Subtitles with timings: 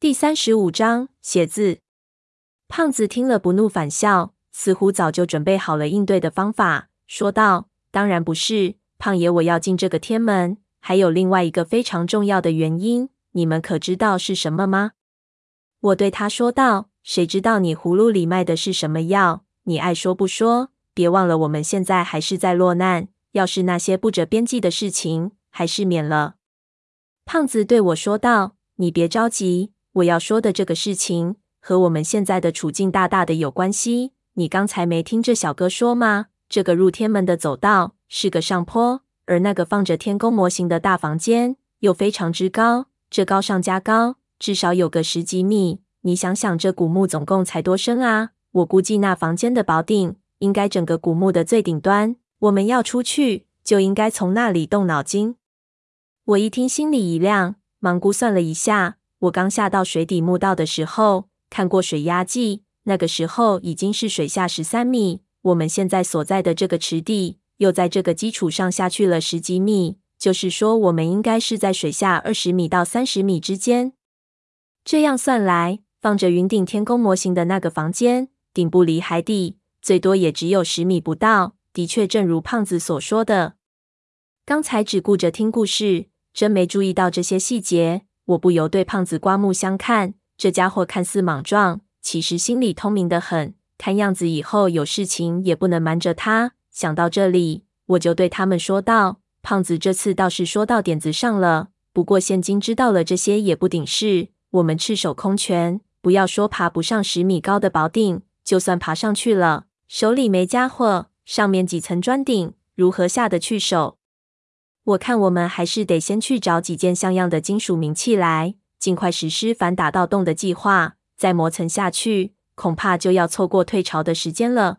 [0.00, 1.80] 第三十五章写字。
[2.68, 14.92] 胖子听了不怒反笑，似乎早就准备好了应对的方法，说道：“当然不是，胖爷，我要进这个天门，还有另外一个非常重要的原因，你们可知道是什么吗？”
[15.80, 19.44] 我对他说道：“谁知道你葫芦里卖的是什么药？
[19.64, 20.70] 你爱说不说。
[20.94, 26.36] 别忘了，我们现在还是在落难，要是那些不着边际的事情，还是免了。”
[27.26, 34.12] 胖子对我说道：“你别着急。”我要说的这个事情和我们现在的处境大大的有关系。
[34.34, 36.26] 你刚才没听这小哥说吗？
[36.48, 45.80] 这个入天门的走道是个上坡，而那个放着天宫模型的大房间又非常之高，这高上加高，至少有个十几米。
[46.02, 48.30] 你想想，这古墓总共才多深啊？
[48.52, 52.16] 我估计那房间的宝顶应该整个古墓的最顶端。
[52.40, 55.36] 我们要出去，就应该从那里动脑筋。
[56.24, 58.96] 我一听，心里一亮，忙估算了一下。
[59.20, 65.20] 我刚下到水底墓道的时候，看过水压计，那个时候已经是水下十三米。
[65.42, 73.92] 我们现在所在的这个池地，又在这个基础上下去了十几米，就是说，我们应该是在水下二十米到三十米之间。
[74.84, 81.56] 这样算来，放着云顶天宫模型的那个房间，顶部离海底最多也只有十米不到。
[81.74, 83.56] 的确，正如胖子所说的，
[84.46, 88.06] 刚才只顾着听故事，真没注意到这些细节。
[88.30, 93.54] 我不由对胖子刮目相看，这家伙看似莽撞，其实心里通明得很。
[93.76, 96.52] 看样子以后有事情也不能瞒着他。
[96.70, 101.70] 想到这里，我就对他们说道：“胖子这次倒是说到点子上了。
[101.92, 104.28] 不过现今知道了这些也不顶事。
[104.50, 113.96] 我们赤手空拳，不要说爬不上十米高的宝顶，就算爬上去了，手里没家伙，上面几层砖顶，如何下得去手？”
[114.84, 120.96] 我看我们还是得先去找几件像样的金属名器来，尽快实施反打盗洞的计划。
[121.16, 124.78] 再磨蹭下去，恐怕就要错过退潮的时间了。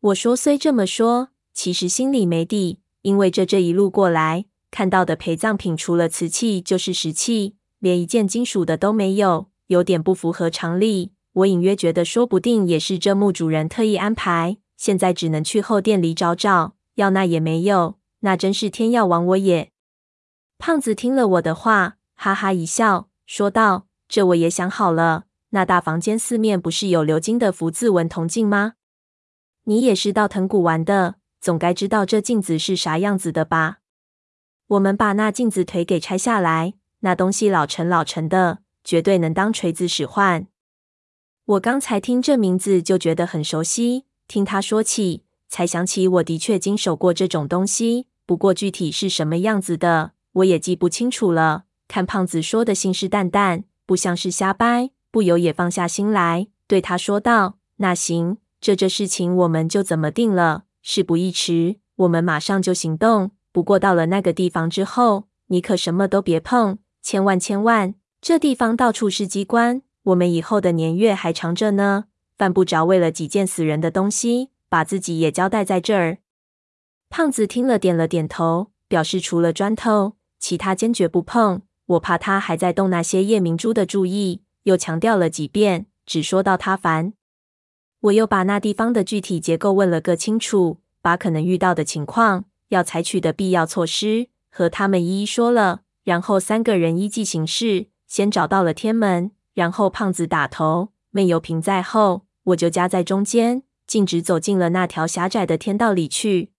[0.00, 11.12] 我说虽这么说，其实心里没底，因为这这一路过来看到的陪葬品，除了瓷器就是石器，连一件金属的都没有，有点不符合常理。
[11.34, 14.56] 我隐约觉得，说不定也是这墓主人特意安排。
[14.78, 17.96] 现在只能去后殿里找找，要那也没有。
[18.24, 19.70] 那真是天要亡我也！
[20.58, 25.24] 胖子听了我的话，哈哈一笑，说道：“这我也想好了。
[25.50, 28.74] 那大房间四面不是有鎏金的福字纹铜镜吗？
[29.64, 33.78] 你也是到藤谷玩的，总该知道这镜子是啥样子的吧？
[34.68, 40.46] 我们把那镜子腿给拆下来，那东西老沉老沉的，绝对能当锤子使唤。
[41.44, 51.64] 我刚才听这名字就觉得很熟悉，听他说起，才想起我的确经手过这种东西。”不过具体是什么样子的，我也记不清楚了。
[51.86, 60.64] 看胖子说的信誓旦旦，不像是瞎掰，不由也放下心来，对他说道：“那行，这这事情我们就怎么定了？
[60.80, 63.32] 事不宜迟，我们马上就行动。
[63.52, 67.94] 不过到了那个地方之后，你可什么都别碰，千万千万！
[68.22, 72.06] 这地方到处是机关，我们以后的年月还长着呢，
[72.38, 76.16] 犯不着为了几件死人的东西，把自己也交代在这儿。”
[77.12, 81.60] 胖子听了，点了点头，表示除了砖头，其他坚决不碰。
[81.84, 87.12] 我怕他还在动那些夜明珠的主意，又强调了几遍，只说到他烦。
[88.00, 95.82] 我又把那地方的具体结构问了个清楚，把可能遇到的情况、要采取的必要措施和他们一一说了。
[96.04, 106.51] 然后三个人依计行事，先找到了天门，然后胖子打头，闷油瓶在后，我就夹在中间，径直走进了那条狭窄的天道里去。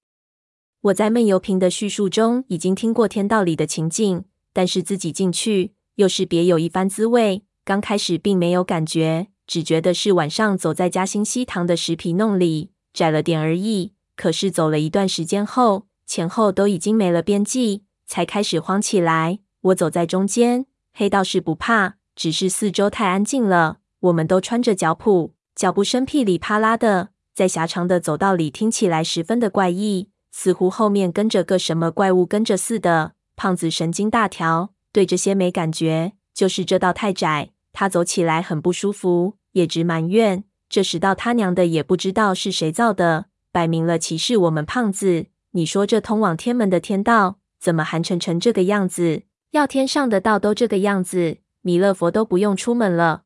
[0.83, 7.44] 我在闷油瓶的叙述中已经听过天道里的情境，但是自己进去又是别有一番滋味。
[7.63, 13.94] 刚开始并没有感觉，只觉得是晚上走在嘉兴西塘的石皮弄里，窄了点而已。
[14.17, 19.39] 可是走了一段时间后，前后都已经没了边际，才开始慌起来。
[19.61, 23.77] 我走在中间，黑道是不怕，只是四周太安静了。
[24.01, 30.09] 我们都穿着脚蹼，脚步声噼里啪啦的，在狭长的走道里听起来十分的怪异。
[30.35, 33.13] 似乎后面跟着个什么怪物跟着似的。
[33.35, 45.27] 胖子神经大条，对这些没感觉，就是这道太窄，他走起来很不舒服，也直埋怨：这石道他娘的也不知道是谁造的，摆明了歧视我们胖子。
[45.51, 49.24] 你说这通往天门的天道，怎么寒碜成这个样子？
[49.51, 53.24] 要天上的道都这个样子，弥勒佛都不用出门了。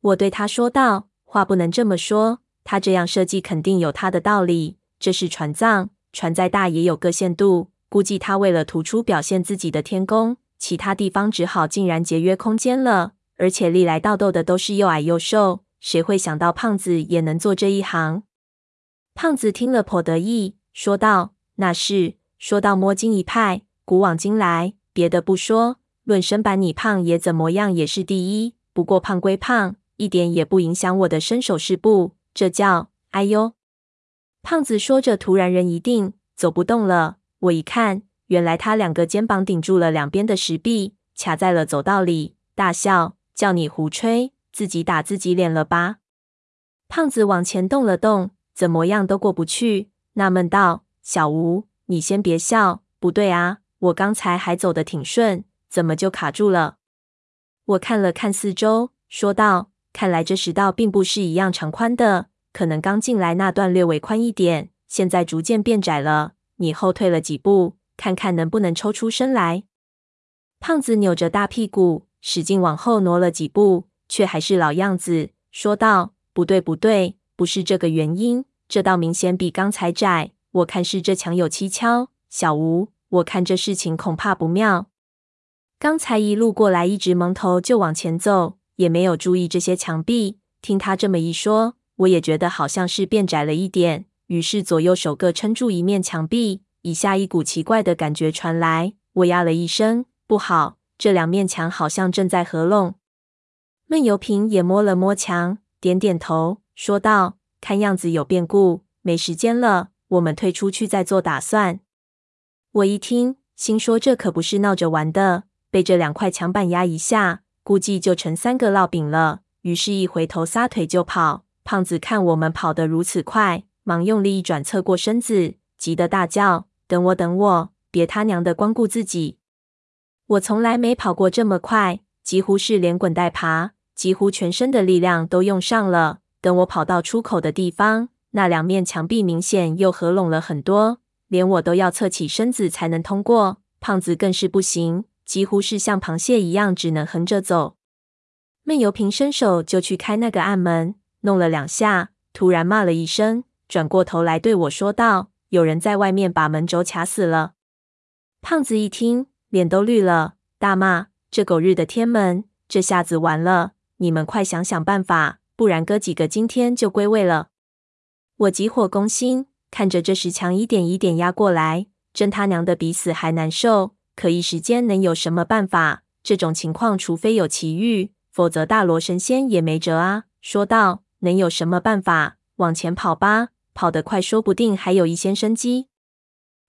[0.00, 4.78] 我对他说道：话不能这么说，他这样设计肯定有他的道理。
[5.00, 5.90] 这是船葬。
[6.12, 13.12] 船再大也有个限度，估计他为了突出表现自己的天宫，其他地方只好竟然节约空间了。
[13.38, 18.22] 而且历来盗洞的都是又矮又瘦，谁会想到胖子也能做这一行？
[19.14, 22.14] 胖子听了颇得意，说道：“那是。
[22.38, 28.54] 说到摸金一派，古往今来，别的不说，论身板，你胖爷怎么样也是第一。
[28.72, 32.12] 不过胖归胖，一点也不影响我的身手是不？
[32.34, 33.52] 这叫哎呦！”
[34.42, 37.18] 胖子说着，突然人一定，走不动了。
[37.38, 45.98] 我一看，原来他两个肩膀顶住了两边的石壁，卡在了走道里，大笑：“叫你胡吹，自己打自己脸了吧？”
[46.88, 56.78] 胖子往前动了动，怎么样都过不去，纳闷道：“小吴，你先别笑，不对啊，我刚才还走得挺顺，怎么就卡住了？”
[57.64, 66.32] 我看了看四周，说道：“看来这石道并不是一样长宽的，可能刚进来那段略微宽一点，现在逐渐变窄了。
[66.56, 69.64] 你后退了几步，看看能不能抽出身来。”
[70.60, 76.12] 胖子扭着大屁股，使劲往后挪了几步，却还是老样子，说道。
[76.34, 78.46] 不对，不对，不是这个原因。
[78.66, 82.08] 这道明显比刚才窄，我看是这墙有蹊跷。
[82.30, 84.86] 小吴，我看这事情恐怕不妙。
[85.78, 90.38] 刚才一路过来，一直蒙头就往前走，也没有注意这些墙壁。
[90.62, 94.06] 听他这么一说，我也觉得好像是变窄了一点。
[94.28, 102.94] 于是左右手各撑住一面墙壁，一下一股奇怪的感觉传来，我呀了一声，不好，这两面墙好像正在合拢。
[103.86, 105.58] 闷油瓶也摸了摸墙。
[105.80, 111.80] 点点头，说道：“看样子有变故，没时间了，我们退出去再做打算。”
[112.70, 119.40] 我一听，心说这可不是闹着玩的，被这两块墙板压一下，估计就成三个烙饼了。
[119.62, 121.44] 于是，一回头撒腿就跑。
[121.64, 127.72] 胖子看我们跑得如此快，忙用力一转，侧过身子，急得大叫：“等我，等我！
[127.90, 129.38] 别他娘的光顾自己！”
[130.26, 133.72] 我从来没跑过这么快，几乎是连滚带爬。
[133.94, 136.20] 几乎全身的力量都用上了。
[136.40, 140.98] 等我跑到出口的地方，那两面墙壁明显又合拢了很多，
[141.28, 143.58] 连我都要侧起身子才能通过。
[143.78, 147.76] 胖子更是不行，几乎是像螃蟹一样，只能横着走。
[148.64, 157.54] 闷油瓶伸手就去开那个暗门，弄了两下，突然骂了一声，转过头来对我说道：“有人在外面把门轴卡死了。”
[158.40, 167.48] 胖子一听，脸都绿了，大骂：“这狗日的天门，这下子完了！”你们快想想办法，不然哥几个今天就归位了。
[168.36, 173.94] 我急火攻心，看着这石墙一点一点压过来，真他娘的比死还难受。
[174.16, 176.02] 可一时间能有什么办法？
[176.24, 180.24] 这种情况，除非有奇遇，否则大罗神仙也没辙啊。
[180.40, 182.36] 说道：“能有什么办法？
[182.56, 185.88] 往前跑吧，跑得快，说不定还有一线生机。”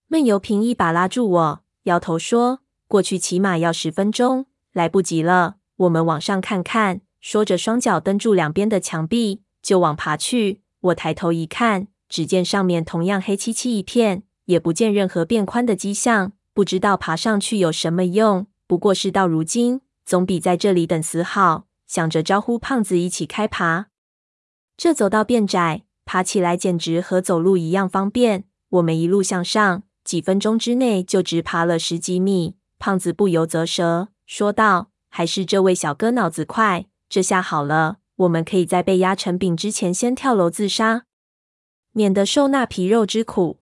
[0.07, 5.57] 闷油瓶一把拉住我，摇头说：“过去起码要十分钟，来不及了。
[5.77, 10.61] 我们往上看看。”说着，双脚蹬住两边的墙壁，就往爬去。
[10.81, 16.33] 我抬头一看，只见上面同样黑漆漆一片，也不见任何变宽的迹象。
[16.53, 21.65] 不知道爬上去有什么用，不过事到如今，总比在这里等死好。
[21.88, 23.88] 想着招呼胖子一起开爬。
[24.83, 28.44] 这走道变窄，爬起来简直和走路一样方便。
[28.68, 32.57] 我们一路向上，几分钟之内就直爬了十几米。
[32.80, 41.06] 胖子不由啧舌，说道：“还是这位小哥脑子快。”这下好了，我们可以在被压成饼之前先跳楼自杀，
[41.94, 43.59] 免得受那皮肉之苦。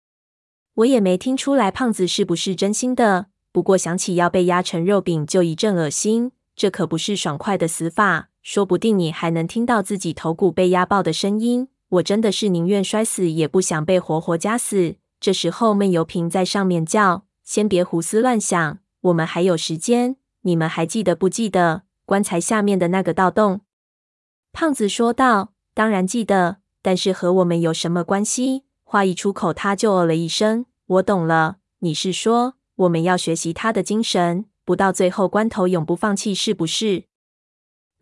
[0.75, 6.31] 我也没听出来胖子是不是真心的，不过想起要被压成肉饼就一阵恶心。
[6.55, 11.69] 这可不是爽快的死法，说不定你还能听到自己头骨被压爆的声音。
[11.89, 14.97] 我真的是宁愿摔死，也不想被活活夹死。
[15.21, 20.17] 这时候闷油瓶在上面叫：“先别胡思乱想，我们还有时间。
[20.43, 23.61] 你们还记得不记得？”棺材下面的那个盗洞，
[24.53, 30.65] 胖子说道：“当然记得，但是和我们有什么关系？”话一出口，他就哦了一声。
[30.87, 37.05] 我懂了，你是说我们要学习他的精神，不到最后关头永不放弃，是不是？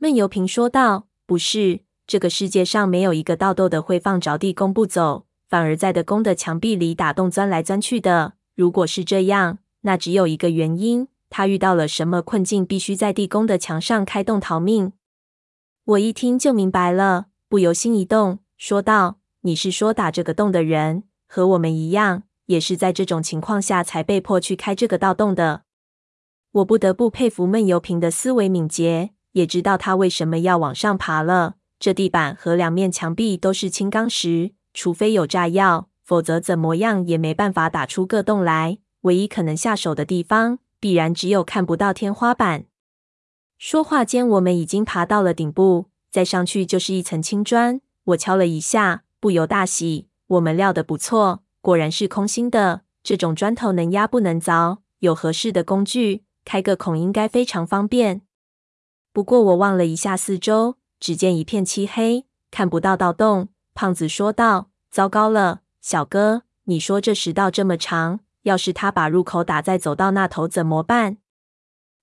[0.07, 8.35] 闷油瓶说道：“不是，这个世界上没有一个盗洞的会放着地宫不走，反而在地宫的墙壁里打洞钻来钻去的。
[8.55, 14.93] 如果是这样，那只有一个原因。”他遇到了什么困境，必须在地宫的墙上开洞逃命？
[15.85, 25.65] 我一听就明白了，不由心一动，说道：“你是说打这个洞的人和我们一样，也是在这种情况下才被迫去开这个盗洞的？”
[26.63, 31.57] 我不得不佩服闷油瓶的思维敏捷，也知道他为什么要往上爬了。
[31.79, 38.79] 这地板和两面墙壁都是轻钢石，除非有炸药，否则怎么样也没办法打出个洞来。
[39.03, 40.59] 唯一可能下手的地方。
[40.79, 42.67] 必然只有看不到天花板。
[43.59, 47.81] 说话间，我们已经爬到了顶部，再上去就是一层青砖。
[48.05, 50.09] 我敲了一下，不由大喜。
[50.27, 52.83] 我们料得不错，果然是空心的。
[53.03, 58.21] 这种砖头能压不能凿，有合适的工具，开个孔应该非常方便。
[59.17, 63.49] 不过我望了一下四周，只见一片漆黑，看不到盗洞。
[63.73, 71.17] 胖子说道：“糟糕了，小哥，你说这石道这么长，要是他把入口打在走道那头怎么办？”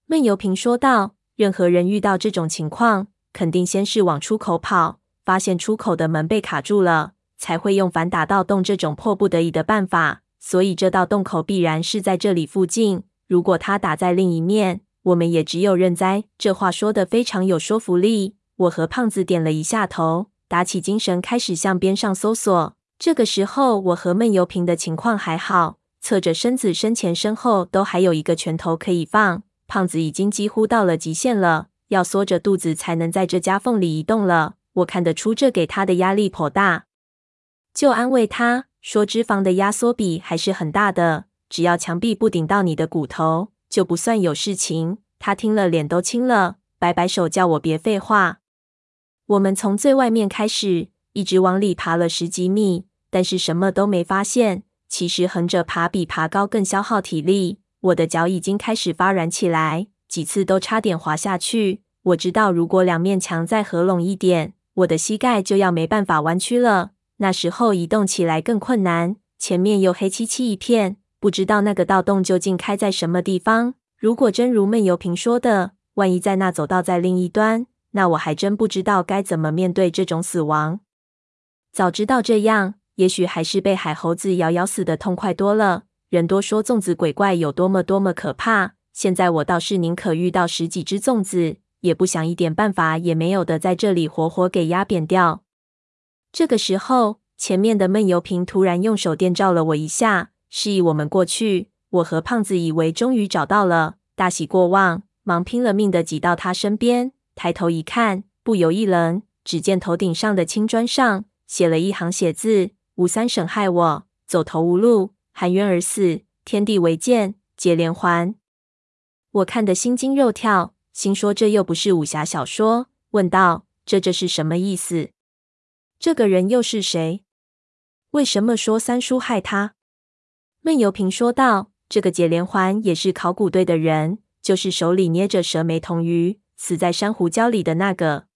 [0.09, 13.03] 闷油瓶说道：“任何人遇到这种情况，肯定先是往出口跑，发现出口的门被卡住了。”才会用反打盗洞这种迫不得已的办法，所以这道洞口必然是在这里附近。
[13.27, 16.23] 如果他打在另一面，我们也只有认栽。
[16.37, 18.35] 这话说得非常有说服力。
[18.55, 22.75] 我和胖子点了一下头，打起精神开始向边上搜索。
[22.99, 29.43] 这个时候，我和闷油瓶的情况还好，侧着身子，身前身后都还有一个拳头可以放。
[29.67, 34.55] 胖子已经几乎到了极限了，要缩着肚子才能在这夹缝里移动了。
[34.73, 36.85] 我看得出这给他的压力颇大。
[37.73, 48.41] 就安慰他说：“脂肪的压缩比还是很大的，只要墙壁不顶到你的骨头，就不算有事情。”他听了脸都青了，摆摆手叫我别废话。
[49.25, 54.61] 我们从最外面开始，一直往里爬了十几米，但是什么都没发现。
[54.87, 61.81] 其实横着爬比爬高更消耗体力，我的脚已经开始发软起来，几次都差点滑下去。
[62.03, 66.91] 我知道，如果两面墙再合拢一点，我的膝盖就要没办法弯曲了。
[67.17, 73.75] 那时候移动起来更困难，前面又黑漆漆一片，不知道那个盗洞究竟开在什么地方。
[73.97, 80.81] 如果真如闷油瓶说的，万一在那走道在另一端，那我还真不知道该怎么面对这种死亡。
[81.71, 85.83] 早知道这样，也许还是被海猴子咬咬死的痛快多了。
[86.09, 95.43] 人多说粽子鬼怪有多么多么可怕，现在我倒是宁可遇到十几只粽子，也不想一点办法也没有的在这里活活给压扁掉。
[96.33, 101.71] 这个时候，前面的闷油瓶突然用手电照了我一下，示意我们过去。
[101.89, 107.11] 我和胖子以为终于找到了，大喜过望，忙拼了命的挤到他身边。
[107.33, 118.35] 抬头一看，不由一愣，只见头顶上的青砖上写了一行血字：“吴三省害我，走投无路，含冤而死，天地为鉴，结连环。”
[119.31, 125.09] 我看得心惊肉跳，心说这又不是武侠小说，问道：“这这是什么意思？”
[125.97, 127.23] 这个人又是谁？
[128.11, 129.73] 为什么说三叔害他？
[130.65, 138.27] 闷油瓶说道：“这个解连环也是考古队的人，就是手里捏着蛇眉铜鱼死在珊瑚礁里的那个。”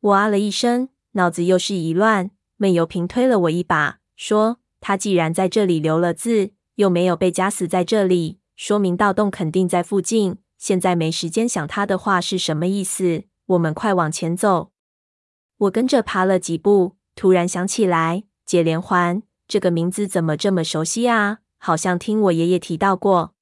[0.00, 2.32] 我啊了一声，脑子又是一乱。
[2.58, 10.36] 闷油瓶推了我一把，说：“他既然在这里留了字，又没有被夹死在这里，说明盗洞肯定在附近。
[10.58, 13.24] 现在没时间想他的话是什么意思？
[13.46, 14.72] 我们快往前走。”
[15.56, 21.38] 我跟着爬了几步，突然想起来，解连环这个名字怎么这么熟悉啊？
[21.56, 23.32] 好像听我爷爷提到过。